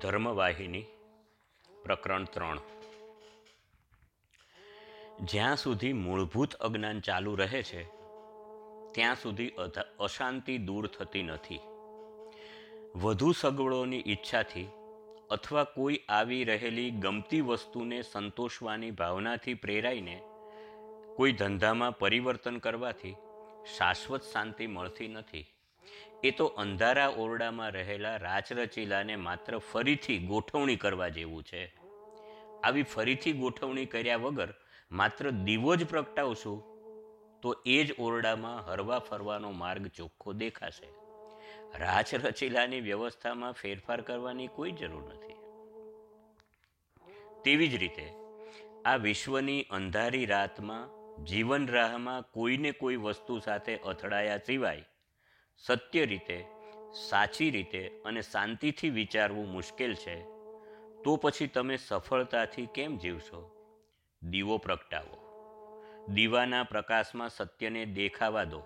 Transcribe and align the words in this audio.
ધર્મવાહિની, 0.00 0.84
પ્રકરણ 1.82 2.24
ત્રણ. 2.24 2.58
જ્યાં 5.20 5.56
સુધી 5.56 5.92
મૂળભૂત 5.92 6.54
અજ્ઞાન 6.54 7.00
ચાલુ 7.00 7.34
રહે 7.34 7.62
છે, 7.62 7.84
ત્યાં 8.92 9.14
સુધી 9.14 9.52
અશાંતિ 10.00 10.58
દૂર 10.58 10.86
થતી 10.86 11.22
નથી. 11.22 11.60
વધુ 12.96 13.32
સગવડોની 13.32 14.02
ઈચ્છાથી 14.06 14.68
અથવા 15.30 15.64
કોઈ 15.64 16.00
આવી 16.08 16.44
રહેલી 16.44 16.90
ગમતી 16.90 17.40
વસ્તુને 17.40 18.02
સંતોષવાની 18.02 18.90
ભાવનાથી 18.90 19.54
પ્રેરાઈને 19.54 20.22
કોઈ 21.16 21.32
ધંધામાં 21.32 21.98
પરિવર્તન 21.98 22.58
કરવાથી 22.58 23.16
શાશ્વત 23.76 24.22
શાંતિ 24.22 24.66
મળતી 24.66 25.08
નથી. 25.08 25.53
એ 26.22 26.30
તો 26.30 26.46
અંધારા 26.46 27.08
ઓરડામાં 27.08 27.70
રહેલા 27.70 28.16
રાચરચીલાને 28.16 29.16
માત્ર 29.16 29.58
ફરીથી 29.58 30.18
ગોઠવણી 30.18 30.76
કરવા 30.76 31.08
જેવું 31.08 31.42
છે. 31.42 31.74
આવી 32.64 32.82
ફરીથી 32.82 33.32
ગોઠવણી 33.32 33.86
કર્યા 33.86 34.16
વગર 34.16 34.54
માત્ર 34.92 35.30
દીવો 35.30 35.76
જ 35.76 35.86
પ્રગટાવશું, 35.86 36.62
તો 37.42 37.62
એ 37.66 37.84
જ 37.84 37.92
ઓરડામાં 37.98 38.66
હરવા 38.66 38.98
ફરવાનો 38.98 39.50
માર્ગ 39.50 39.86
ચોખ્ખો 39.86 40.32
દેખાશે. 40.32 40.88
રાચરચીલાની 41.78 42.80
વ્યવસ્થામાં 42.80 43.52
ફેરફાર 43.52 44.00
કરવાની 44.00 44.46
કોઈ 44.46 44.72
જરૂર 44.72 45.14
નથી. 45.14 45.34
તેવી 47.44 47.68
જ 47.68 47.74
રીતે, 47.74 48.14
આ 48.84 48.96
વિશ્વની 48.96 49.62
અંધારી 49.62 50.26
રાતમાં 50.26 51.04
જીવન 51.24 51.66
રાહમાં 51.66 52.22
કોઈને 52.22 52.70
કોઈ 52.70 52.96
વસ્તુ 52.96 53.38
સાથે 53.38 53.76
અથડાયા 53.76 54.36
સિવાય 54.36 54.84
સત્ય 55.56 56.06
રીતે, 56.06 56.44
સાચી 57.08 57.50
રીતે 57.50 57.88
અને 58.04 58.22
શાંતિથી 58.22 58.90
વિચારવું 58.90 59.48
મુશ્કેલ 59.48 59.94
છે, 59.94 60.22
તો 61.04 61.16
પછી 61.16 61.46
તમે 61.46 61.76
સફળતાથી 61.76 62.66
કેમ 62.66 62.96
જીવશો? 62.96 63.50
દીવો 64.22 64.58
પ્રગટાવો. 64.58 65.24
દીવાના 66.08 66.62
પ્રકાશમાં 66.62 67.28
સત્યને 67.28 67.86
દેખાવા 67.86 68.44
દો. 68.44 68.62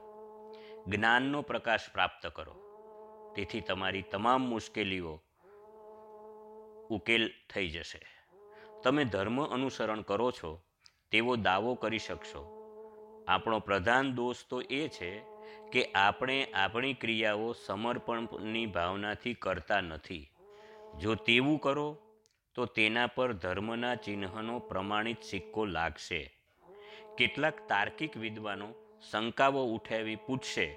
જ્ઞાનનો 0.87 1.43
પ્રકાશ 1.43 1.81
પ્રાપ્ત 1.93 2.27
કરો. 2.27 2.55
તેથી 3.37 3.61
તમારી 3.61 4.03
તમામ 4.03 4.41
મુશ્કેલીઓ 4.41 5.23
ઉકેલ 6.91 7.31
થઈ 7.55 7.69
જશે. 7.69 8.01
તમે 8.83 9.05
ધર્મ 9.05 9.45
અનુસરણ 9.47 10.01
કરો 10.01 10.31
છો, 10.31 10.62
તેવો 11.11 11.37
દાવો 11.37 11.75
કરી 11.75 11.99
શકશો. 11.99 12.55
આપણો 13.29 13.59
પ્રધાન 13.59 14.12
દોષ 14.12 14.37
તો 14.51 14.61
એ 14.61 14.89
છે 14.89 15.38
કે 15.73 15.85
આપણે 15.85 16.45
આપણી 16.45 16.95
ક્રિયાઓ 16.95 17.53
સમર્પણની 17.53 18.67
ભાવનાથી 18.67 19.35
કરતા 19.35 19.81
નથી. 19.81 20.31
જો 21.01 21.15
તેવું 21.15 21.59
કરો, 21.59 21.99
તો 22.55 22.67
તેના 22.67 23.07
પર 23.07 23.33
ધર્મના 23.33 23.95
ચિહ્નનો 23.95 24.59
પ્રમાણિત 24.59 25.23
સિક્કો 25.23 25.65
લાગશે. 25.65 26.35
કેટલાક 27.19 27.69
તાર્કિક 27.69 28.17
વિદ્વાનો 28.17 28.75
શંકાઓ 29.11 29.65
ઉઠાવી 29.65 30.17
પૂછશે 30.17 30.77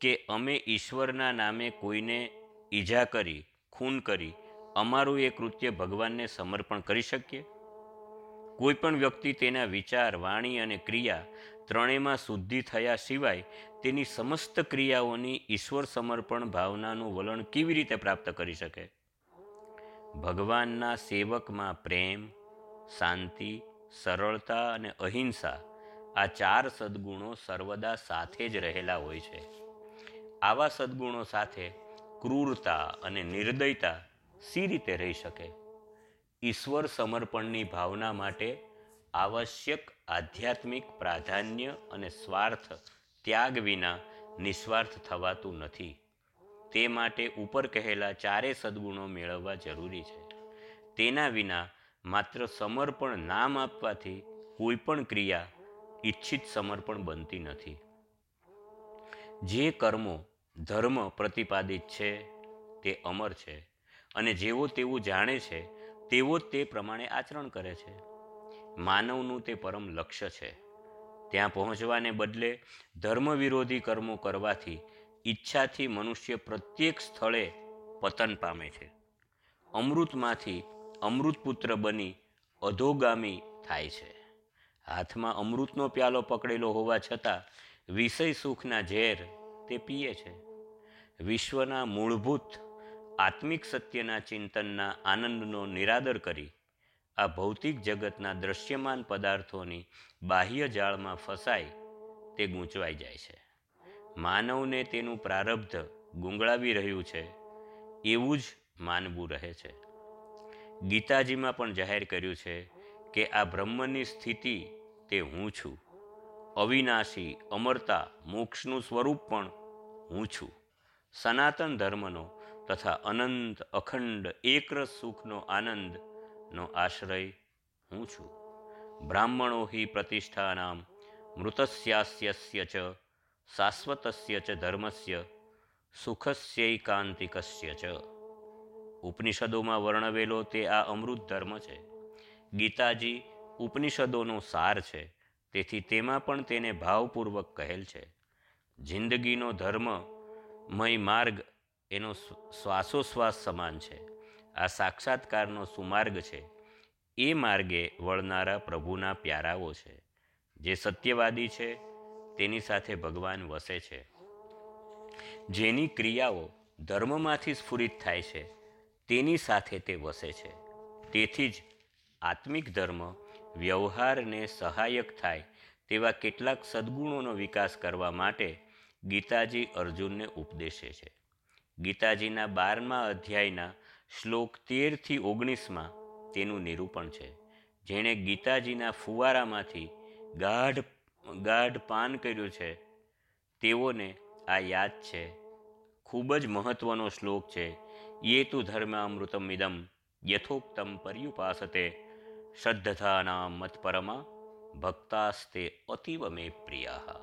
કે 0.00 0.26
અમે 0.28 0.64
ઈશ્વરના 0.68 1.32
નામે 1.32 1.70
કોઈને 1.70 2.30
ઈજા 2.72 3.04
કરી, 3.04 3.44
ખૂન 3.72 3.98
કરી, 3.98 4.32
અમારું 4.76 5.20
એ 5.20 5.30
કૃત્ય 5.30 5.70
ભગવાનને 5.70 6.26
સમર્પણ 6.26 6.80
કરી 6.80 7.02
શકીએ? 7.02 7.44
કોઈ 8.56 8.74
પણ 8.74 8.96
વ્યક્તિ 8.96 9.32
તેના 9.32 9.64
વિચાર, 9.64 10.16
વાણી 10.16 10.58
અને 10.58 10.76
ક્રિયા 10.76 11.24
ત્રણેયમાં 11.68 12.16
શુદ્ધિ 12.16 12.62
થયા 12.62 12.96
સિવાય 12.96 13.44
તેની 13.82 14.04
સમસ્ત 14.04 14.60
ક્રિયાઓની 14.60 15.40
ઈશ્વર 15.50 15.84
સમર્પણ 15.84 16.44
ભાવનાનું 16.44 17.14
વલણ 17.14 17.42
કેવી 17.42 17.74
રીતે 17.74 17.96
પ્રાપ્ત 17.96 18.30
કરી 18.30 18.54
શકે? 18.54 18.88
ભગવાનના 20.22 20.94
સેવકમાં 20.94 21.82
પ્રેમ, 21.82 22.28
શાંતિ, 22.98 23.60
સરળતા 24.02 24.74
અને 24.74 24.90
અહિંસા 24.90 25.60
આ 26.16 26.26
ચાર 26.26 26.68
સદ્ગુણો 26.68 27.34
સર્વદા 27.46 27.94
સાથે 27.94 28.48
જ 28.48 28.56
રહેલા 28.56 28.96
હોય 28.96 29.20
છે. 29.20 29.42
આવા 30.42 30.68
સદ્ગુણો 30.68 31.22
સાથે 31.22 31.68
ક્રૂરતા 32.22 32.84
અને 33.02 33.22
નિર્દયતા 33.22 34.00
સી 34.40 34.66
રીતે 34.66 34.96
રહી 34.96 35.12
શકે? 35.12 35.63
ઈશ્વર 36.44 36.86
સમર્પણની 36.86 37.64
ભાવના 37.64 38.12
માટે 38.12 38.58
આવશ્યક 39.14 39.90
આધ્યાત્મિક 40.08 40.82
પ્રાધાન્ય 40.98 41.66
અને 41.66 42.08
સ્વાર્થ 42.08 42.72
ત્યાગ 43.24 43.58
વિના 43.58 43.98
નિસ્વાર્થ 44.40 44.98
થવાતું 45.08 45.58
નથી. 45.58 46.00
તે 46.72 46.88
માટે 46.88 47.28
ઉપર 47.28 47.66
કહેલા 47.66 48.12
ચારે 48.12 48.52
સદ્ગુણો 48.52 49.06
મેળવવા 49.06 49.54
જરૂરી 49.54 50.02
છે. 50.02 50.28
તેના 50.96 51.28
વિના 51.28 51.68
માત્ર 52.04 52.46
સમર્પણ 52.46 53.18
નામ 53.18 53.58
આપવાથી 53.58 54.22
કોઈ 54.56 54.76
પણ 54.76 55.02
ક્રિયા 55.02 55.46
ઈચ્છિત 56.04 56.40
સમર્પણ 56.52 57.02
બનતી 57.02 57.38
નથી. 57.38 57.76
જે 59.42 59.70
કર્મો 59.70 60.24
ધર્મ 60.56 61.08
પ્રતિપાદિત 61.08 61.80
છે 61.80 62.22
તે 62.80 63.00
અમર 63.04 63.32
છે 63.32 63.60
અને 64.14 64.34
જેવો 64.34 64.66
તેવું 64.66 65.00
જાણે 65.00 65.38
છે 65.38 65.83
તેવો 66.10 66.38
તે 66.38 66.64
પ્રમાણે 66.64 67.06
આચરણ 67.06 67.48
કરે 67.48 67.74
છે. 67.74 68.14
માનવનું 68.76 69.40
તે 69.40 69.54
પરમ 69.54 69.88
લક્ષ્ય 69.88 70.28
છે. 70.28 70.52
ત્યાં 71.30 71.52
પહોંચવાને 71.52 72.10
બદલે 72.10 72.62
ધર્મ 72.96 73.34
વિરોધી 73.34 73.80
કર્મો 73.80 74.16
કરવાથી 74.16 74.80
ઈચ્છાથી 75.26 75.86
મનુષ્ય 75.86 76.34
પ્રત્યેક 76.34 77.00
સ્થળે 77.00 77.52
પતન 78.00 78.34
પામે 78.34 78.70
છે. 78.70 78.90
અમૃતમાંથી 79.72 80.62
અમૃતપુત્ર 81.02 81.74
બની 81.74 82.14
અધોગામી 82.62 83.42
થાય 83.68 83.90
છે. 83.90 84.12
હાથમાં 84.86 85.34
અમૃતનો 85.34 85.88
પ્યાલો 85.88 86.22
પકડેલો 86.22 86.72
હોવા 86.72 86.98
છતાં 86.98 87.40
વિષય 87.94 88.32
સુખના 88.32 88.80
ઝેર 88.80 89.18
તે 89.68 89.76
પીએ 89.76 90.14
છે. 90.14 90.44
વિશ્વના 91.24 91.84
મૂળભૂત 91.84 92.63
આત્મિક 93.18 93.64
સત્યના 93.64 94.18
ચિંતનના 94.18 94.94
આનંદનો 95.04 95.66
નિરાદર 95.66 96.18
કરી, 96.18 96.50
આ 97.16 97.26
ભૌતિક 97.26 97.80
જગતના 97.80 98.32
દ્રશ્યમાન 98.32 99.02
પદાર્થોની 99.02 99.86
બાહ્ય 100.22 100.68
જાળમાં 100.68 101.14
ફસાય 101.14 101.64
તે 102.36 102.46
ગૂંચવાઈ 102.46 102.94
જાય 102.94 103.16
છે. 103.16 103.40
માનવને 104.16 104.84
તેનું 104.84 105.22
પ્રારબ્ધ 105.22 105.76
ગુંગળાવી 106.14 106.72
રહ્યું 106.72 107.04
છે, 107.04 107.30
એવું 108.04 108.38
જ 108.38 108.42
માનવું 108.80 109.30
રહે 109.30 109.54
છે. 109.54 109.74
ગીતાજીમાં 110.82 111.56
પણ 111.56 111.72
જાહેર 111.72 112.04
કર્યું 112.04 112.36
છે 112.36 112.70
કે 113.14 113.26
આ 113.26 113.44
બ્રહ્મની 113.44 114.04
સ્થિતિ 114.04 114.66
તે 115.08 115.20
હું 115.20 115.50
છું. 115.50 115.78
અવિનાશી, 116.56 117.36
અમરતા, 117.50 118.06
મોક્ષનું 118.26 118.82
સ્વરૂપ 118.82 119.20
પણ 119.20 119.46
હું 120.10 120.26
છું. 120.26 120.52
સનાતન 121.12 121.76
ધર્મનો 121.76 122.30
તથા 122.68 122.92
અનંત 122.92 123.62
અખંડ 123.62 124.34
એકરસ 124.44 124.88
સુખનો 125.00 125.38
આનંદનો 125.38 126.64
આશ્રય 126.64 127.30
હું 127.92 128.08
છું. 128.08 128.44
બ્રાહ્મણો 129.08 129.64
હિ 129.64 129.84
પ્રતિષ્ઠાનામ, 129.84 130.84
મૃતસ્યાસ્યસ્ય 131.36 132.64
ચ, 132.64 132.76
શાશ્વતસ્ય 133.56 134.40
ચ 134.40 134.50
ધર્મસ્ય, 134.50 135.24
સુખસ્યૈકાંતિકસ્ય 136.04 137.74
ચ. 137.74 137.84
ઉપનિષદોમાં 139.02 139.82
વર્ણવેલો 139.82 140.42
તે 140.42 140.66
આ 140.66 140.82
અમૃત 140.82 141.28
ધર્મ 141.28 141.58
છે. 141.58 141.80
ગીતાજી 142.52 143.22
ઉપનિષદોનો 143.58 144.40
સાર 144.40 144.80
છે, 144.80 145.16
તેથી 145.52 145.80
તેમાં 145.80 146.24
પણ 146.24 146.42
તેને 146.42 146.72
ભાવપૂર્વક 146.72 147.56
કહેલ 147.56 147.84
છે. 147.84 148.14
જિંદગીનો 148.78 149.52
ધર્મ 149.52 149.88
મય 150.70 150.96
માર્ગ 150.96 151.42
એનો 151.90 152.12
શ્વાસોશ્વાસ 152.62 153.44
સમાન 153.44 153.78
છે. 153.78 154.00
આ 154.54 154.66
સાક્ષાત્કારનો 154.66 155.64
સુમાર્ગ 155.64 156.20
છે. 156.20 156.44
એ 157.18 157.34
માર્ગે 157.34 157.90
વળનારા 158.00 158.58
પ્રભુના 158.58 159.12
પ્યારાઓ 159.12 159.72
છે. 159.72 160.02
જે 160.56 160.74
સત્યવાદી 160.74 161.48
છે, 161.48 161.74
તેની 162.36 162.60
સાથે 162.60 162.94
ભગવાન 162.94 163.48
વસે 163.48 163.80
છે. 163.80 164.08
જેની 165.50 165.86
ક્રિયાઓ 165.86 166.50
ધર્મમાંથી 166.80 167.54
સ્ફુરિત 167.54 167.90
થાય 168.00 168.22
છે, 168.22 168.42
તેની 169.08 169.36
સાથે 169.36 169.78
તે 169.78 169.94
વસે 169.94 170.32
છે. 170.32 170.52
તેથી 171.10 171.48
જ 171.48 171.54
આત્મિક 172.22 172.70
ધર્મ 172.70 173.12
વ્યવહારને 173.56 174.46
સહાયક 174.46 175.20
થાય 175.20 175.44
તેવા 175.88 176.10
કેટલાક 176.10 176.64
સદ્ગુણોનો 176.64 177.32
વિકાસ 177.32 177.76
કરવા 177.76 178.10
માટે 178.10 178.60
ગીતાજી 179.04 179.64
અર્જુનને 179.64 180.26
ઉપદેશે 180.26 180.92
છે. 180.92 181.23
ગીતાજીના 181.78 182.46
બારમા 182.46 183.00
અધ્યાયના 183.00 183.72
શ્લોક 184.22 184.56
તેરથી 184.66 185.18
ઓગણીસમાં 185.18 185.90
તેનું 186.32 186.60
નિરૂપણ 186.60 187.08
છે. 187.08 187.34
જેણે 187.84 188.14
ગીતાજીના 188.14 188.90
ફુવારામાંથી 188.90 189.88
ગાઢ 190.36 190.78
ગાઢ 191.42 191.78
પાન 191.78 192.16
કર્યું 192.16 192.50
છે. 192.50 192.74
તેઓને 193.60 194.16
આ 194.48 194.58
યાદ 194.58 194.90
છે. 194.90 195.34
ખૂબ 196.04 196.36
જ 196.36 196.46
મહત્વનો 196.46 197.08
શ્લોક 197.08 197.48
છે. 197.48 197.76
યે 198.24 198.44
તુ 198.44 198.62
ધર્મામૃતમ 198.62 199.52
ઇદમ 199.52 199.84
યથોક્તમ 200.26 200.96
પર્યુપાસતે 200.96 202.04
શ્રદ્ધતાના 202.62 203.48
મતપરમા 203.48 204.24
ભક્તાસ્તે 204.80 205.84
અતિવ 205.88 206.28
મે 206.28 206.48
પ્રિયા 206.48 207.20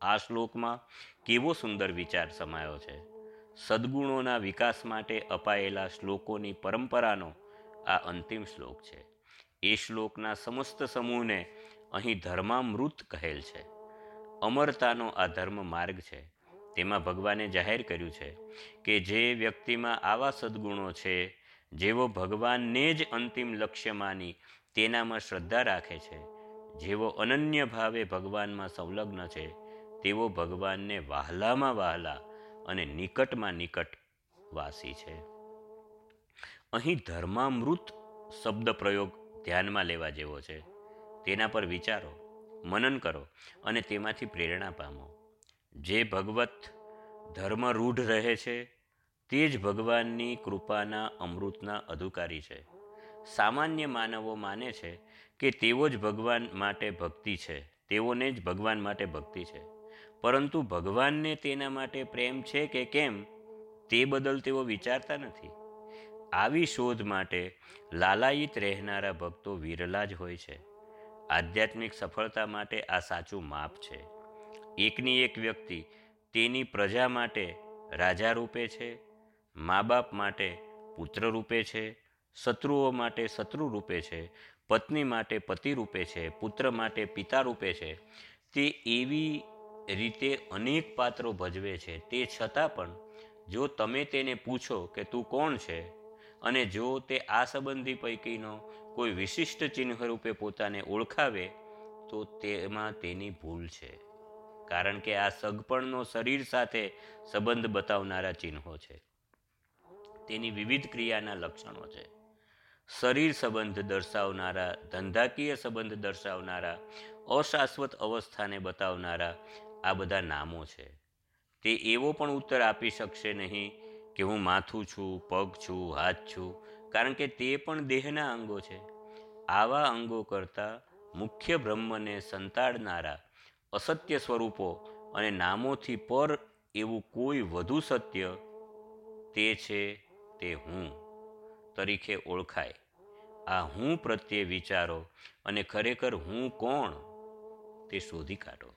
આ 0.00 0.16
શ્લોકમાં 0.16 0.80
કેવો 1.24 1.52
સુંદર 1.52 1.92
વિચાર 1.92 2.28
સમાયો 2.28 2.78
છે. 2.78 3.11
સદગુણોના 3.56 4.38
વિકાસ 4.38 4.84
માટે 4.84 5.20
અપાયેલા 5.20 5.88
શ્લોકોની 5.88 6.52
પરંપરાનો 6.52 7.32
આ 7.86 7.96
અંતિમ 7.96 8.44
શ્લોક 8.44 8.82
છે. 8.82 9.04
એ 9.62 9.76
શ્લોકના 9.76 10.34
સમસ્ત 10.34 10.82
સમૂહને 10.82 11.46
અહીં 11.92 12.18
ધર્મામૃત 12.18 13.02
કહેલ 13.02 13.40
છે. 13.40 13.62
અમરતાનો 14.42 15.08
આ 15.08 15.26
ધર્મ 15.26 15.66
માર્ગ 15.66 16.00
છે. 16.00 16.32
તેમાં 16.76 17.04
ભગવાને 17.04 17.48
જાહેર 17.48 17.82
કર્યું 17.82 18.10
છે 18.10 18.36
કે 18.84 19.00
જે 19.00 19.34
વ્યક્તિમાં 19.34 19.98
આવા 19.98 20.30
સદગુણો 20.30 20.92
છે 20.92 21.38
જેવો 21.72 22.08
ભગવાનને 22.08 22.94
જ 22.94 23.10
અંતિમ 23.12 23.54
લક્ષ્ય 23.54 23.92
માની 23.92 24.34
તેનામાં 24.74 25.20
શ્રદ્ધા 25.20 25.62
રાખે 25.62 25.98
છે 25.98 26.18
જેવો 26.78 27.08
અનન્ય 27.08 27.64
ભાવે 27.64 28.04
ભગવાનમાં 28.04 28.68
સંલગ્ન 28.68 29.26
છે 29.26 29.48
તેવો 30.02 30.28
ભગવાનને 30.28 30.98
વહાલામાં 30.98 31.76
વહાલા 31.76 32.20
અને 32.66 32.84
નિકટમાં 32.84 33.52
નિકટ 33.52 33.86
વાસી 34.52 34.94
છે. 34.94 35.14
અહીં 36.72 36.98
ધર્મામૃત 37.06 37.86
શબ્દ 38.44 38.70
પ્રયોગ 38.70 39.42
ધ્યાનમાં 39.44 39.84
લેવા 39.84 40.08
જેવો 40.08 40.40
છે. 40.40 40.60
તેના 41.24 41.46
પર 41.46 41.66
વિચારો, 41.66 42.18
મનન 42.64 42.98
કરો 42.98 43.26
અને 43.64 43.80
તેમાંથી 43.80 44.26
પ્રેરણા 44.26 44.70
પામો. 44.70 45.14
જે 45.72 46.04
ભગવત 46.04 46.64
ધર્મરૂઢ 47.36 48.00
રહે 48.00 48.36
છે, 48.36 48.64
તે 49.28 49.48
જ 49.48 49.60
ભગવાનની 49.60 50.36
કૃપાના 50.36 51.06
અમૃતના 51.06 51.76
અધિકારી 51.76 52.40
છે. 52.40 52.66
સામાન્ય 53.26 53.86
માનવો 53.86 54.34
માને 54.34 54.72
છે 54.72 55.00
કે 55.38 55.50
તેઓ 55.50 55.88
જ 55.88 55.98
ભગવાન 55.98 56.48
માટે 56.52 56.90
ભક્તિ 56.90 57.36
છે, 57.36 57.60
તેઓને 57.88 58.32
જ 58.32 58.44
ભગવાન 58.44 58.80
માટે 58.80 59.04
ભક્તિ 59.04 59.44
છે. 59.44 59.81
પરંતુ 60.22 60.62
ભગવાનને 60.62 61.34
તેના 61.34 61.68
માટે 61.68 62.04
પ્રેમ 62.04 62.42
છે 62.42 62.66
કે 62.66 62.84
કેમ, 62.84 63.24
તે 63.90 64.04
બદલ 64.04 64.40
તેઓ 64.40 64.62
વિચારતા 64.62 65.16
નથી. 65.16 65.50
આવી 66.32 66.66
શોધ 66.66 67.02
માટે 67.02 67.58
લાલાયિત 67.92 68.58
રહેનારા 68.58 69.12
ભક્તો 69.12 69.56
વિરલા 69.56 70.04
જ 70.04 70.14
હોય 70.14 70.36
છે. 70.36 70.60
આધ્યાત્મિક 71.30 71.92
સફળતા 71.92 72.46
માટે 72.46 72.82
આ 72.82 72.98
સાચું 72.98 73.44
માપ 73.44 73.74
છે. 73.74 74.04
એકની 74.78 75.18
એક 75.18 75.38
વ્યક્તિ 75.38 75.84
તેની 76.32 76.62
પ્રજા 76.62 77.08
માટે 77.08 77.54
રાજા 77.92 78.32
રૂપે 78.32 78.68
છે 78.68 78.98
મા 79.56 79.82
બાપ 79.82 80.12
માટે 80.12 80.58
પુત્ર 80.96 81.30
રૂપે 81.30 81.64
છે, 81.64 81.98
શત્રુઓ 82.34 82.90
માટે 82.90 83.26
શત્રુ 83.26 83.68
રૂપે 83.68 84.00
છે, 84.00 84.30
પત્ની 84.68 85.04
માટે 85.04 85.38
પતિ 85.38 85.74
રૂપે 85.74 86.04
છે, 86.04 86.28
પુત્ર 86.28 86.70
માટે 86.70 87.04
પિતા 87.04 87.40
રૂપે 87.40 87.72
છે, 87.72 87.94
તે 88.52 88.82
એવી 88.86 89.42
રીતે 89.88 90.48
અનેક 90.50 90.96
પાત્રો 90.96 91.32
ભજવે 91.32 91.78
છે. 91.78 91.98
તે 91.98 92.28
છતાં 92.40 92.74
પણ, 92.74 92.94
જો 93.48 93.66
તમે 93.66 94.04
તેને 94.04 94.34
પૂછો 94.34 94.86
કે 94.86 95.04
તું 95.04 95.24
કોણ 95.24 95.56
છે, 95.56 95.80
અને 96.42 96.64
જો 96.64 96.98
તે 96.98 97.18
આ 97.18 97.44
સંબંધી 97.44 97.94
પૈકીનો 97.94 98.58
કોઈ 98.94 99.10
વિશિષ્ટ 99.10 99.64
ચિહ્ન 99.64 100.06
રૂપે 100.06 100.32
પોતાને 100.32 100.82
ઓળખાવે, 100.82 101.50
તો 102.10 102.38
તેમાં 102.42 102.92
તેની 102.92 103.30
ભૂલ 103.30 103.66
છે. 103.66 103.98
કારણ 104.68 104.98
કે 104.98 105.16
આ 105.16 105.28
સગપણનો 105.28 106.04
શરીર 106.04 106.44
સાથે 106.44 106.92
સંબંધ 107.32 107.66
બતાવનારા 107.66 108.32
ચિહ્નો 108.32 108.76
છે. 108.76 109.02
તેની 110.28 110.50
વિવિધ 110.50 110.86
ક્રિયાના 110.86 111.34
લક્ષણો 111.34 111.86
છે. 111.86 112.22
શરીર 113.00 113.32
સંબંધ 113.32 113.78
દર્શાવનારા, 113.78 114.74
ધંધાકીય 114.92 115.54
સંબંધ 115.54 115.94
દર્શાવનારા, 115.94 116.78
અશાશ્વત 117.28 117.94
અવસ્થાને 117.94 118.58
બતાવનારા 118.58 119.34
આ 119.84 119.92
બધા 119.92 120.20
નામો 120.20 120.64
છે. 120.64 121.02
તે 121.62 121.74
એવો 121.74 122.12
પણ 122.12 122.30
ઉત્તર 122.30 122.60
આપી 122.60 122.90
શકશે 122.90 123.32
નહીં 123.32 123.72
કે 124.14 124.22
હું 124.22 124.40
માથું 124.40 124.86
છું, 124.86 125.28
પગ 125.28 125.52
છું, 125.68 125.96
હાથ 125.96 126.16
છું, 126.16 126.66
કારણ 126.90 127.12
કે 127.12 127.26
તે 127.26 127.56
પણ 127.56 127.80
દેહના 127.80 128.32
અંગો 128.32 128.60
છે. 128.60 128.80
આવા 129.48 129.82
અંગો 129.82 130.22
કરતાં 130.22 130.92
મુખ્ય 131.18 131.56
બ્રહ્મને 131.56 132.20
સંતાડનારા 132.20 133.18
અસત્ય 133.72 134.18
સ્વરૂપો 134.18 134.72
અને 135.14 135.30
નામોથી 135.30 135.96
પર 135.96 136.38
એવું 136.74 137.02
કોઈ 137.10 137.40
વધુ 137.40 137.80
સત્ય 137.80 138.36
તે 139.34 139.54
છે 139.54 139.96
તે 140.40 140.54
હું 140.54 140.92
તરીકે 141.74 142.18
ઓળખાય. 142.26 142.74
આ 143.48 143.62
હું 143.62 144.02
પ્રત્યે 144.02 144.44
વિચારો 144.44 145.06
અને 145.44 145.62
ખરેખર 145.62 146.14
હું 146.14 146.50
કોણ 146.50 146.92
તે 147.88 147.98
શોધી 147.98 148.36
કાઢો. 148.36 148.74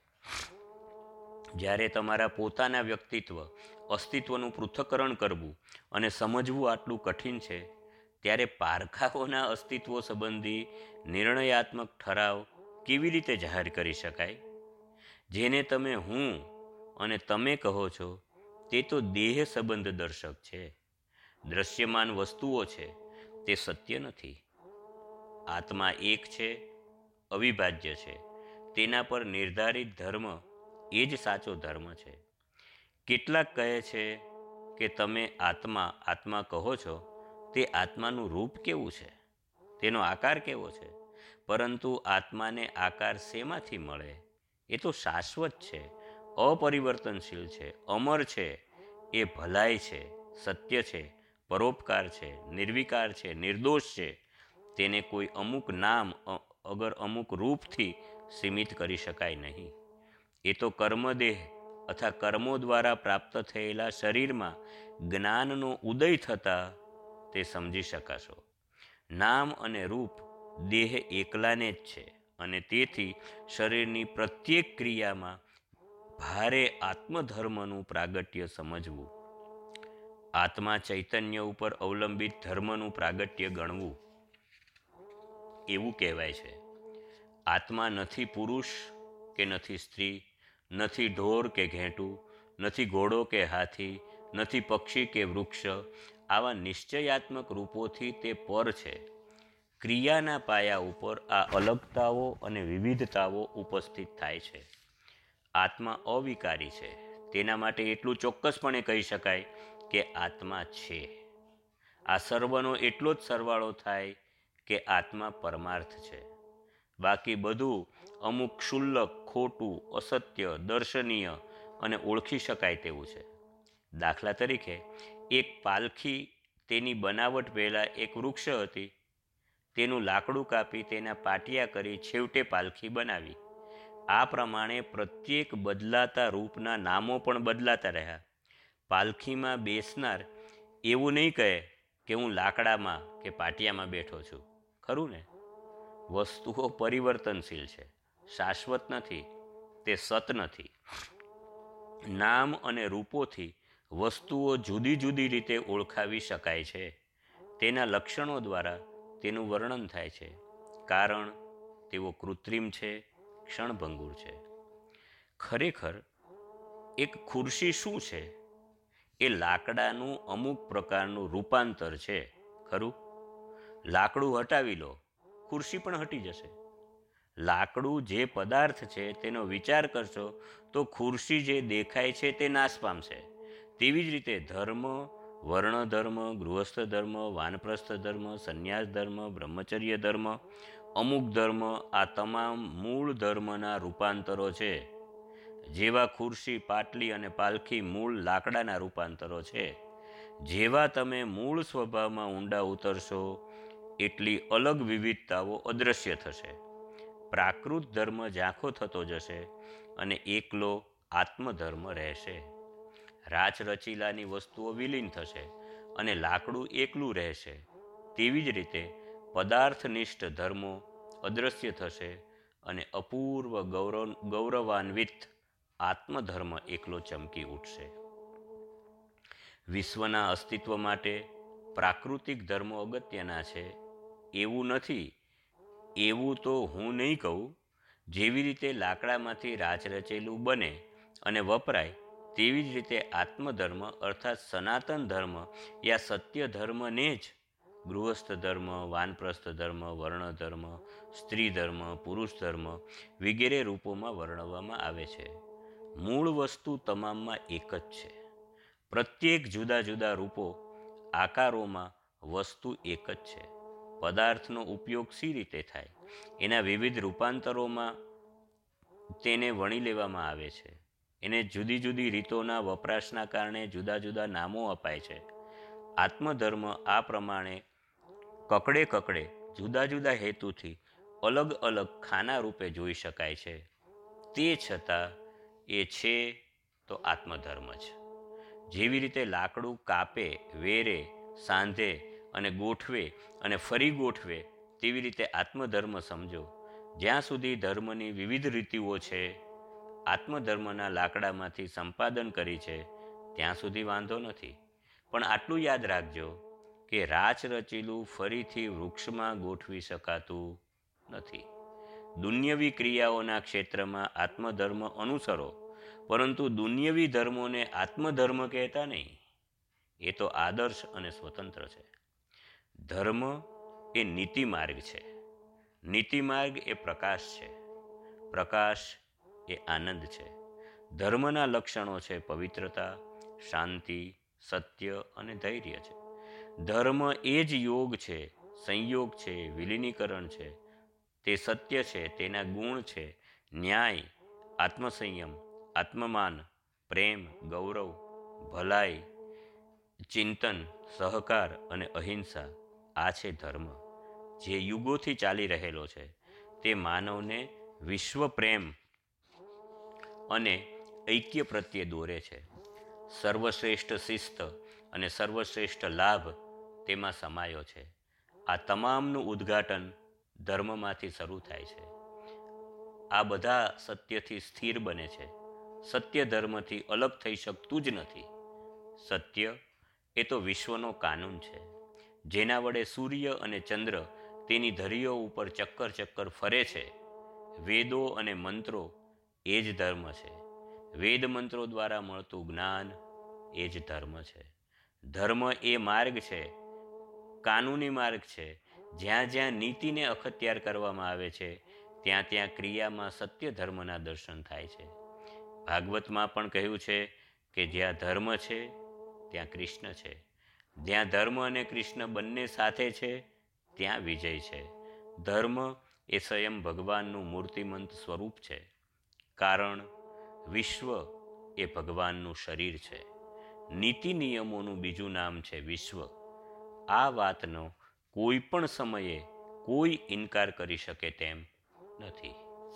જ્યારે 1.56 1.88
તમારા 1.88 2.28
પોતાના 2.28 2.82
વ્યક્તિત્વ, 2.82 3.46
અસ્તિત્વનું 3.90 4.52
પૃથ્થકરણ 4.52 5.14
કરવું 5.14 5.60
અને 5.92 6.10
સમજવું 6.10 6.72
આટલું 6.72 7.00
કઠિન 7.00 7.40
છે, 7.40 7.66
ત્યારે 8.22 8.46
પારખાઓના 8.46 9.46
અસ્તિત્વ 9.46 10.00
સંબંધી 10.00 10.68
નિર્ણયાત્મક 11.06 11.90
ઠરાવ 12.06 12.46
કેવી 12.86 13.10
રીતે 13.10 13.38
જાહેર 13.38 13.70
કરી 13.70 13.94
શકાય? 13.94 14.36
જેને 15.30 15.64
તમે 15.64 15.96
હું 15.96 16.46
અને 16.96 17.18
તમે 17.18 17.56
કહો 17.56 17.90
છો, 17.90 18.22
તે 18.72 18.82
તો 18.82 19.02
દેહ 19.02 19.44
સંબંધ 19.44 19.88
દર્શક 19.88 20.34
છે. 20.34 20.78
દ્રશ્યમાન 21.46 22.12
વસ્તુઓ 22.12 22.66
છે, 22.66 22.94
તે 23.46 23.56
સત્ય 23.56 24.00
નથી. 24.00 24.44
આત્મા 25.48 25.92
એક 25.92 26.26
છે, 26.26 26.70
અવિભાજ્ય 27.32 27.96
છે. 27.96 28.20
તેના 28.76 29.04
પર 29.04 29.26
નિર્ધારિત 29.26 29.98
ધર્મ 29.98 30.55
એ 30.92 31.06
જ 31.06 31.20
સાચો 31.20 31.56
ધર્મ 31.56 31.94
છે. 31.94 32.18
કેટલાક 33.08 33.56
કહે 33.56 33.82
છે 33.82 34.16
કે 34.78 34.88
તમે 34.88 35.32
આત્મા 35.40 36.02
આત્મા 36.06 36.42
કહો 36.42 36.76
છો, 36.76 37.12
તે 37.54 37.66
આત્માનું 37.66 38.30
રૂપ 38.30 38.58
કેવું 38.58 38.92
છે? 38.92 39.10
તેનો 39.82 40.00
આકાર 40.00 40.40
કેવો 40.40 40.70
છે? 40.70 40.90
પરંતુ 41.46 42.04
આત્માને 42.06 42.68
આકાર 42.68 43.18
શેમાંથી 43.18 43.78
મળે? 43.78 44.16
એ 44.70 44.78
તો 44.78 44.92
શાશ્વત 44.92 45.60
છે, 45.60 45.90
અપરિવર્તનશીલ 46.38 47.48
છે, 47.48 47.86
અમર 47.86 48.24
છે, 48.24 48.66
એ 49.14 49.24
ભલાઈ 49.24 49.78
છે, 49.78 50.34
સત્ય 50.34 50.82
છે, 50.82 51.14
પરોપકાર 51.48 52.10
છે, 52.10 52.50
નિર્વિકાર 52.50 53.14
છે, 53.14 53.34
નિર્દોષ 53.34 53.82
છે. 53.98 54.26
તેને 54.78 55.02
કોઈ 55.02 55.28
અમુક 55.36 55.70
નામ 55.70 56.12
અગર 56.66 56.92
અમુક 56.92 57.34
રૂપથી 57.34 57.96
સીમિત 58.40 58.74
કરી 58.74 58.98
શકાય 58.98 59.36
નહીં. 59.36 59.85
એ 60.46 60.54
તો 60.54 60.70
કર્મદેહ 60.70 61.38
અથવા 61.90 62.10
કર્મો 62.10 62.58
દ્વારા 62.58 62.96
પ્રાપ્ત 62.96 63.38
થયેલા 63.38 63.90
શરીરમાં 63.90 64.56
જ્ઞાનનો 65.10 65.80
ઉદય 65.84 66.18
થતાં 66.18 66.76
તે 67.32 67.44
સમજી 67.44 67.82
શકાશો. 67.82 68.44
નામ 69.12 69.52
અને 69.52 69.86
રૂપ 69.86 70.12
દેહ 70.70 70.92
એકલાને 71.12 71.72
જ 71.72 71.76
છે 71.76 72.04
અને 72.40 72.60
તેથી 72.60 73.16
શરીરની 73.56 74.04
પ્રત્યેક 74.04 74.78
ક્રિયામાં 74.78 75.42
ભારે 76.18 76.64
આત્મધર્મનું 76.82 77.84
પ્રાગટ્ય 77.84 78.46
સમજવું. 78.46 79.10
આત્મા 80.34 80.78
ચૈતન્ય 80.78 81.38
ઉપર 81.38 81.74
અવલંબિત 81.74 82.32
ધર્મનું 82.44 82.92
પ્રાગટ્ય 82.92 83.50
ગણવું 83.50 83.96
એવું 85.70 85.94
કહેવાય 85.94 86.34
છે. 86.34 86.54
આત્મા 87.48 87.90
નથી 87.90 88.26
પુરુષ 88.26 88.66
કે 89.36 89.46
નથી 89.46 89.78
સ્ત્રી 89.78 90.16
નથી 90.76 91.08
ઢોર 91.08 91.48
કે 91.48 91.68
ઘેંટું, 91.68 92.20
નથી 92.60 92.86
ઘોડો 92.86 93.24
કે 93.24 93.44
હાથી, 93.44 94.00
નથી 94.34 94.60
પક્ષી 94.60 95.06
કે 95.06 95.24
વૃક્ષ, 95.24 95.64
આવા 96.30 96.54
નિશ્ચયાત્મક 96.54 97.52
રૂપોથી 97.52 98.12
તે 98.12 98.34
પર 98.34 98.72
છે. 98.72 99.08
ક્રિયાના 99.82 100.38
પાયા 100.38 100.78
ઉપર 100.78 101.20
આ 101.20 101.44
અલગતાઓ 101.44 102.38
અને 102.42 102.62
વિવિધતાઓ 102.62 103.44
ઉપસ્થિત 103.44 104.08
થાય 104.20 104.40
છે. 104.40 104.66
આત્મા 105.56 106.00
અવિકારી 106.06 106.70
છે. 106.70 106.96
તેના 107.32 107.58
માટે 107.58 107.92
એટલું 107.92 108.16
ચોક્કસપણે 108.16 108.82
કહી 108.82 109.02
શકાય 109.02 109.46
કે 109.92 110.04
આત્મા 110.04 110.64
છે. 110.64 111.26
આ 112.06 112.18
સર્વનો 112.18 112.76
એટલો 112.76 113.14
જ 113.14 113.18
સરવાળો 113.20 113.72
થાય 113.72 114.16
કે 114.68 114.80
આત્મા 114.80 115.30
પરમાર્થ 115.30 115.92
છે. 115.92 116.24
બાકી 117.00 117.36
બધું 117.36 117.95
અમુક 118.22 118.58
ક્ષુલ્લક, 118.58 119.26
ખોટું, 119.28 119.90
અસત્ય, 119.90 120.58
દર્શનીય 120.58 121.38
અને 121.82 121.96
ઓળખી 121.96 122.40
શકાય 122.40 122.76
તેવું 122.76 123.06
છે. 123.06 123.24
દાખલા 123.98 124.32
તરીકે, 124.32 124.82
એક 125.32 125.64
પાલખી 125.64 126.32
તેની 126.70 126.94
બનાવટ 126.94 127.54
પહેલાં 127.54 127.86
એક 127.86 128.18
વૃક્ષ 128.18 128.50
હતી. 128.50 128.92
તેનું 129.76 130.02
લાકડું 130.02 130.46
કાપી 130.46 130.84
તેના 130.84 131.14
પાટિયા 131.14 131.66
કરી 131.66 131.98
છેવટે 131.98 132.42
પાલખી 132.42 132.90
બનાવી. 132.90 133.36
આ 134.10 134.26
પ્રમાણે 134.26 134.82
પ્રત્યેક 134.82 135.56
બદલાતા 135.56 136.28
રૂપના 136.28 136.78
નામો 136.78 137.20
પણ 137.20 137.44
બદલાતા 137.44 137.90
રહ્યા. 137.90 138.20
પાલખીમાં 138.88 139.64
બેસનાર 139.64 140.26
એવું 140.84 141.14
નહીં 141.14 141.34
કહે 141.34 141.60
કે 142.08 142.14
હું 142.14 142.32
લાકડામાં 142.32 143.22
કે 143.22 143.30
પાટિયામાં 143.30 143.90
બેઠો 143.90 144.22
છું. 144.22 144.44
ખરું 144.84 145.10
ને? 145.10 145.26
વસ્તુઓ 146.10 146.68
પરિવર્તનશીલ 146.68 147.66
છે. 147.66 147.95
શાશ્વત 148.36 148.92
નથી, 148.92 149.26
તે 149.86 149.96
સત 149.96 150.32
નથી. 150.32 150.72
નામ 152.08 152.56
અને 152.56 152.88
રૂપોથી 152.88 153.56
વસ્તુઓ 153.92 154.58
જુદી 154.58 154.96
જુદી 154.96 155.28
રીતે 155.28 155.58
ઓળખાવી 155.58 156.20
શકાય 156.20 156.64
છે. 156.64 156.90
તેના 157.60 157.86
લક્ષણો 157.86 158.40
દ્વારા 158.40 158.80
તેનું 159.22 159.50
વર્ણન 159.50 159.88
થાય 159.88 160.10
છે. 160.10 160.38
કારણ, 160.88 161.32
તેઓ 161.92 162.12
કૃત્રિમ 162.12 162.70
છે, 162.70 163.00
ક્ષણભંગુર 163.48 164.14
છે. 164.14 164.34
ખરેખર, 165.40 165.94
એક 166.98 167.16
ખુરશી 167.26 167.72
શું 167.72 168.02
છે? 168.02 168.36
એ 169.20 169.30
લાકડાનું 169.30 170.26
અમુક 170.26 170.70
પ્રકારનું 170.70 171.32
રૂપાંતર 171.32 171.98
છે. 171.98 172.36
ખરું? 172.70 172.94
લાકડું 173.86 174.40
હટાવી 174.40 174.76
લો, 174.76 175.00
ખુરશી 175.50 175.78
પણ 175.78 176.00
હટી 176.00 176.20
જશે. 176.20 176.65
લાકડું 177.38 178.06
જે 178.06 178.26
પદાર્થ 178.26 178.84
છે 178.84 179.12
તેનો 179.12 179.44
વિચાર 179.44 179.88
કરશો 179.88 180.42
તો 180.74 180.84
ખુરશી 180.84 181.42
જે 181.42 181.62
દેખાય 181.62 182.12
છે 182.12 182.32
તે 182.32 182.48
નાશ 182.48 182.80
પામશે 182.80 183.22
તેવી 183.80 184.04
જ 184.04 184.10
રીતે 184.10 184.40
ધર્મ 184.40 184.86
વર્ણ 185.44 185.86
ધર્મ 185.86 186.34
ગૃહસ્થ 186.40 186.80
ધર્મ 186.80 187.18
વાનપ્રસ્થ 187.34 187.92
ધર્મ 187.92 188.36
સંન્યાસ 188.36 188.88
ધર્મ 188.88 189.30
બ્રહ્મચર્ય 189.30 189.98
ધર્મ 189.98 190.36
અમુક 190.96 191.24
ધર્મ 191.24 191.64
આ 191.94 192.06
તમામ 192.06 192.58
મૂળ 192.82 193.14
ધર્મના 193.14 193.78
રૂપાંતરો 193.78 194.52
છે. 194.52 194.96
જેવા 195.68 196.06
ખુરશી, 196.06 196.58
પાટલી 196.58 197.12
અને 197.12 197.28
પાલખી 197.28 197.82
મૂળ 197.82 198.14
લાકડાના 198.14 198.78
રૂપાંતરો 198.78 199.42
છે. 199.42 199.76
જેવા 200.42 200.88
તમે 200.88 201.24
મૂળ 201.24 201.62
સ્વભાવમાં 201.62 202.28
ઊંડા 202.28 202.60
ઉતરશો, 202.60 203.52
એટલી 204.00 204.38
અલગ 204.38 204.82
વિવિધતાઓ 204.82 205.56
અદૃશ્ય 205.56 206.16
થશે. 206.16 206.65
પ્રાકૃત 207.36 207.92
ધર્મ 207.92 208.28
ઝાંખો 208.28 208.72
થતો 208.72 209.04
જશે 209.04 209.44
અને 209.98 210.16
એકલો 210.16 210.86
આત્મધર્મ 211.12 211.92
રહેશે. 211.92 212.44
રાચ 213.28 213.62
રચીલાની 213.62 214.24
વસ્તુઓ 214.24 214.72
વિલીન 214.72 215.10
થશે 215.10 215.40
અને 215.96 216.16
લાકડું 216.16 216.68
એકલું 216.68 217.16
રહેશે. 217.16 217.66
તેવી 218.18 218.42
જ 218.42 218.50
રીતે 218.50 218.94
પદાર્થનિષ્ઠ 219.34 220.26
ધર્મો 220.26 220.78
અદૃશ્ય 221.24 221.72
થશે 221.72 222.14
અને 222.64 222.86
અપૂર્વ 222.94 223.62
ગૌરવ, 223.62 224.14
ગૌરવાન્વિત 224.14 225.26
આત્મધર્મ 225.80 226.58
એકલો 226.58 227.00
ચમકી 227.00 227.44
ઉઠશે. 227.44 227.90
વિશ્વના 229.68 230.30
અસ્તિત્વ 230.30 230.76
માટે 230.76 231.30
પ્રાકૃતિક 231.76 232.44
ધર્મો 232.44 232.82
અગત્યના 232.82 233.42
છે. 233.42 233.76
એવું 234.34 234.66
નથી 234.66 235.16
એવું 235.98 236.36
તો 236.36 236.66
હું 236.66 236.96
નહીં 236.96 237.20
કહું. 237.20 237.58
જેવી 238.08 238.44
રીતે 238.44 238.74
લાકડામાંથી 238.74 239.56
રાચ 239.56 239.88
રચેલું 239.88 240.44
બને 240.44 240.82
અને 241.24 241.40
વપરાય, 241.40 241.94
તેવી 242.36 242.70
જ 242.70 242.74
રીતે 242.74 243.02
આત્મધર્મ 243.02 243.90
અર્થાત 243.90 244.38
સનાતન 244.50 245.08
ધર્મ 245.08 245.46
યા 245.86 245.98
સત્ય 245.98 246.48
ધર્મને 246.48 247.16
જ 247.16 247.22
ગૃહસ્થ 247.88 248.32
ધર્મ, 248.32 248.90
વાનપ્રસ્થ 248.90 249.48
ધર્મ, 249.48 249.86
વર્ણ 249.86 250.32
ધર્મ, 250.32 250.78
સ્ત્રી 251.12 251.50
ધર્મ, 251.50 251.96
પુરુષ 251.96 252.30
ધર્મ 252.40 252.70
વગેરે 253.22 253.64
રૂપોમાં 253.64 254.16
વર્ણવવામાં 254.16 254.80
આવે 254.80 255.06
છે. 255.06 255.30
મૂળ 255.98 256.30
વસ્તુ 256.30 256.78
તમામમાં 256.78 257.38
એક 257.50 257.76
જ 257.76 257.82
છે. 257.82 258.26
પ્રત્યેક 258.90 259.48
જુદા 259.48 259.82
જુદા 259.82 260.14
રૂપો, 260.14 260.56
આકારોમાં 261.14 261.92
વસ્તુ 262.28 262.78
એક 262.86 263.12
જ 263.12 263.16
છે. 263.16 263.55
પદાર્થનો 264.06 264.64
ઉપયોગ 264.64 265.08
સી 265.12 265.34
રીતે 265.34 265.62
થાય? 265.62 265.90
એના 266.42 266.60
વિવિધ 266.60 267.00
રૂપાંતરોમાં 267.00 267.96
તેને 269.24 269.52
વણી 269.52 269.80
લેવામાં 269.80 270.30
આવે 270.30 270.50
છે. 270.50 270.78
એને 271.24 271.44
જુદી 271.44 271.80
જુદી 271.80 272.10
રીતોના 272.10 272.60
વપરાશના 272.60 273.26
કારણે 273.26 273.68
જુદા 273.68 273.98
જુદા 273.98 274.26
નામો 274.26 274.68
અપાય 274.68 275.00
છે. 275.00 275.22
આત્મધર્મ 275.98 276.72
આ 276.72 277.02
પ્રમાણે 277.02 277.64
કકડે 278.50 278.86
કકડે, 278.86 279.30
જુદા 279.58 279.86
જુદા 279.86 280.12
હેતુથી 280.12 280.80
અલગ 281.24 281.54
અલગ 281.54 282.02
ખાના 282.02 282.38
રૂપે 282.38 282.70
જોઈ 282.70 282.94
શકાય 282.94 283.36
છે. 283.36 283.60
તે 284.36 284.58
છતાં 284.72 285.10
એ 285.68 285.86
છે 285.86 286.44
તો 286.88 286.96
આત્મધર્મ 286.96 287.74
જ. 287.74 287.82
જેવી 288.70 289.00
રીતે 289.00 289.26
લાકડું 289.26 289.82
કાપે, 289.84 290.40
વેરે, 290.56 291.08
સાંધે 291.46 292.15
અને 292.36 292.50
ગોઠવે 292.50 293.14
અને 293.42 293.56
ફરી 293.56 293.92
ગોઠવે 293.92 294.46
તેવી 294.82 295.02
રીતે 295.02 295.26
આત્મધર્મ 295.26 296.00
સમજો. 296.00 296.48
જ્યાં 296.98 297.22
સુધી 297.22 297.56
ધર્મની 297.56 298.12
વિવિધ 298.12 298.48
રીતિઓ 298.48 298.98
છે, 298.98 299.40
આત્મધર્મના 300.08 300.90
લાકડામાંથી 300.90 301.68
સંપાદન 301.68 302.30
કરી 302.30 302.58
છે, 302.58 302.84
ત્યાં 303.36 303.56
સુધી 303.56 303.84
વાંધો 303.84 304.20
નથી. 304.20 304.56
પણ 305.12 305.24
આટલું 305.24 305.60
યાદ 305.60 305.86
રાખજો 305.86 306.28
કે 306.90 307.06
રાચ 307.06 307.46
રચેલું 307.46 308.06
ફરીથી 308.06 308.68
વૃક્ષમાં 308.68 309.40
ગોઠવી 309.40 309.82
શકાતું 309.82 310.62
નથી. 311.10 311.44
દુન્યવી 312.18 312.72
ક્રિયાઓના 312.72 313.40
ક્ષેત્રમાં 313.40 314.08
આત્મધર્મ 314.16 314.88
અનુસરો, 314.88 315.76
પરંતુ 316.08 316.50
દુન્યવી 316.50 317.08
ધર્મોને 317.08 317.66
આત્મધર્મ 317.66 318.48
કહેતા 318.48 318.86
નહીં. 318.86 319.20
એ 320.00 320.12
તો 320.12 320.26
આદર્શ 320.26 320.86
અને 320.86 321.10
સ્વતંત્ર 321.10 321.68
છે. 321.68 321.96
ધર્મ 322.80 323.42
એ 323.96 324.04
નીતિ 324.04 324.46
માર્ગ 324.46 324.80
છે. 324.80 325.16
નીતિ 325.84 326.22
માર્ગ 326.22 326.58
એ 326.58 326.74
પ્રકાશ 326.74 327.22
છે. 327.22 327.54
પ્રકાશ 328.32 328.78
એ 329.50 329.56
આનંદ 329.56 330.06
છે. 330.06 330.46
ધર્મના 330.92 331.46
લક્ષણો 331.46 332.00
છે 332.00 332.20
પવિત્રતા, 332.20 332.98
શાંતિ, 333.50 334.16
સત્ય 334.42 335.04
અને 335.18 335.36
ધૈર્ય 335.36 335.72
છે. 335.72 336.06
ધર્મ 336.64 337.12
એ 337.12 337.44
જ 337.44 337.54
યોગ 337.54 337.96
છે, 337.96 338.36
સંયોગ 338.66 339.16
છે, 339.16 339.50
વિલીનીકરણ 339.50 340.28
છે. 340.28 340.50
તે 341.24 341.36
સત્ય 341.36 341.84
છે, 341.84 342.08
તેના 342.08 342.44
ગુણ 342.44 342.82
છે. 342.82 343.18
ન્યાય, 343.54 344.04
આત્મસંયમ, 344.60 345.36
આત્મમાન, 345.76 346.44
પ્રેમ, 346.90 347.40
ગૌરવ, 347.40 347.92
ભલાઈ, 348.54 349.04
ચિંતન, 350.10 350.66
સહકાર 350.98 351.54
અને 351.54 351.88
અહિંસા 351.88 352.48
આ 352.96 353.12
છે 353.12 353.32
ધર્મ. 353.32 353.68
જે 354.40 354.58
યુગોથી 354.58 355.16
ચાલી 355.16 355.48
રહેલો 355.48 355.88
છે, 355.88 356.08
તે 356.64 356.74
માનવને 356.74 357.50
વિશ્વ 357.82 358.28
પ્રેમ 358.28 358.72
અને 360.32 360.80
ઐક્ય 361.10 361.42
પ્રત્યે 361.42 361.86
દોરે 361.86 362.20
છે. 362.20 362.48
સર્વશ્રેષ્ઠ 363.22 363.94
શિસ્ત 363.94 364.42
અને 364.94 365.08
સર્વશ્રેષ્ઠ 365.08 365.86
લાભ 365.86 366.30
તેમાં 366.86 367.12
સમાયો 367.12 367.64
છે. 367.64 367.86
આ 368.48 368.56
તમામનું 368.56 369.24
ઉદ્ઘાટન 369.24 369.92
ધર્મમાંથી 370.40 371.10
શરૂ 371.10 371.40
થાય 371.40 371.66
છે. 371.66 371.84
આ 373.10 373.24
બધા 373.24 373.78
સત્યથી 373.86 374.40
સ્થિર 374.40 374.80
બને 374.80 375.08
છે. 375.08 375.28
સત્ય 375.90 376.26
ધર્મથી 376.26 376.82
અલગ 376.82 377.12
થઈ 377.24 377.36
શકતું 377.36 377.82
જ 377.82 377.90
નથી. 377.90 378.24
સત્ય 379.08 379.58
એ 380.16 380.24
તો 380.24 380.40
વિશ્વનો 380.40 380.92
કાનૂન 380.92 381.40
છે. 381.40 381.75
જેના 382.26 382.60
વડે 382.60 382.84
સૂર્ય 382.84 383.32
અને 383.42 383.60
ચંદ્ર 383.60 384.02
તેની 384.48 384.72
ધરીઓ 384.72 385.16
ઉપર 385.16 385.50
ચક્કર 385.50 385.90
ચક્કર 385.90 386.30
ફરે 386.30 386.64
છે, 386.64 386.92
વેદો 387.60 388.06
અને 388.06 388.34
મંત્રો 388.34 388.92
એ 389.46 389.62
જ 389.62 389.78
ધર્મ 389.78 390.12
છે. 390.12 390.34
વેદ 390.98 391.26
મંત્રો 391.26 391.66
દ્વારા 391.66 392.02
મળતું 392.02 392.48
જ્ઞાન 392.48 392.92
એ 393.56 393.68
જ 393.68 393.88
ધર્મ 393.88 394.22
છે. 394.22 394.44
ધર્મ 395.04 395.52
એ 395.52 395.78
માર્ગ 395.78 396.20
છે, 396.20 396.50
કાનૂની 397.42 397.90
માર્ગ 397.90 398.20
છે. 398.20 398.62
જ્યાં 398.98 399.30
જ્યાં 399.30 399.52
નીતિને 399.52 400.06
અખત્યાર 400.06 400.60
કરવામાં 400.60 401.10
આવે 401.10 401.30
છે, 401.30 401.56
ત્યાં 402.04 402.24
ત્યાં 402.30 402.48
ક્રિયામાં 402.56 403.12
સત્ય 403.12 403.52
ધર્મના 403.52 403.98
દર્શન 403.98 404.42
થાય 404.42 404.68
છે. 404.68 404.86
ભાગવતમાં 405.66 406.34
પણ 406.34 406.48
કહ્યું 406.48 406.80
છે 406.80 407.06
કે 407.54 407.68
જ્યાં 407.68 407.94
ધર્મ 407.94 408.36
છે, 408.36 408.68
ત્યાં 409.32 409.50
કૃષ્ણ 409.50 409.94
છે. 409.94 410.35
જ્યાં 410.78 411.10
ધર્મ 411.10 411.46
અને 411.46 411.64
કૃષ્ણ 411.64 412.06
બંને 412.06 412.48
સાથે 412.48 412.92
છે, 412.92 413.20
ત્યાં 413.74 414.00
વિજય 414.00 414.40
છે. 414.40 414.66
ધર્મ 415.18 415.76
એ 416.10 416.18
સ્વયં 416.18 416.62
ભગવાનનું 416.62 417.26
મૂર્તિમંત 417.26 417.92
સ્વરૂપ 417.92 418.34
છે. 418.38 418.70
કારણ, 419.36 419.82
વિશ્વ 420.48 421.08
એ 421.58 421.66
ભગવાનનું 421.66 422.36
શરીર 422.36 422.78
છે. 422.78 423.06
નીતિ 423.76 424.14
નિયમોનું 424.14 424.80
બીજું 424.80 425.12
નામ 425.12 425.42
છે 425.42 425.60
વિશ્વ. 425.60 426.06
આ 426.90 427.10
વાતનો 427.10 427.72
કોઈ 428.12 428.40
પણ 428.40 428.66
સમયે 428.66 429.22
કોઈ 429.66 430.00
ઇનકાર 430.10 430.52
કરી 430.52 430.78
શકે 430.78 431.10
તેમ 431.10 431.46
નથી. 432.00 432.45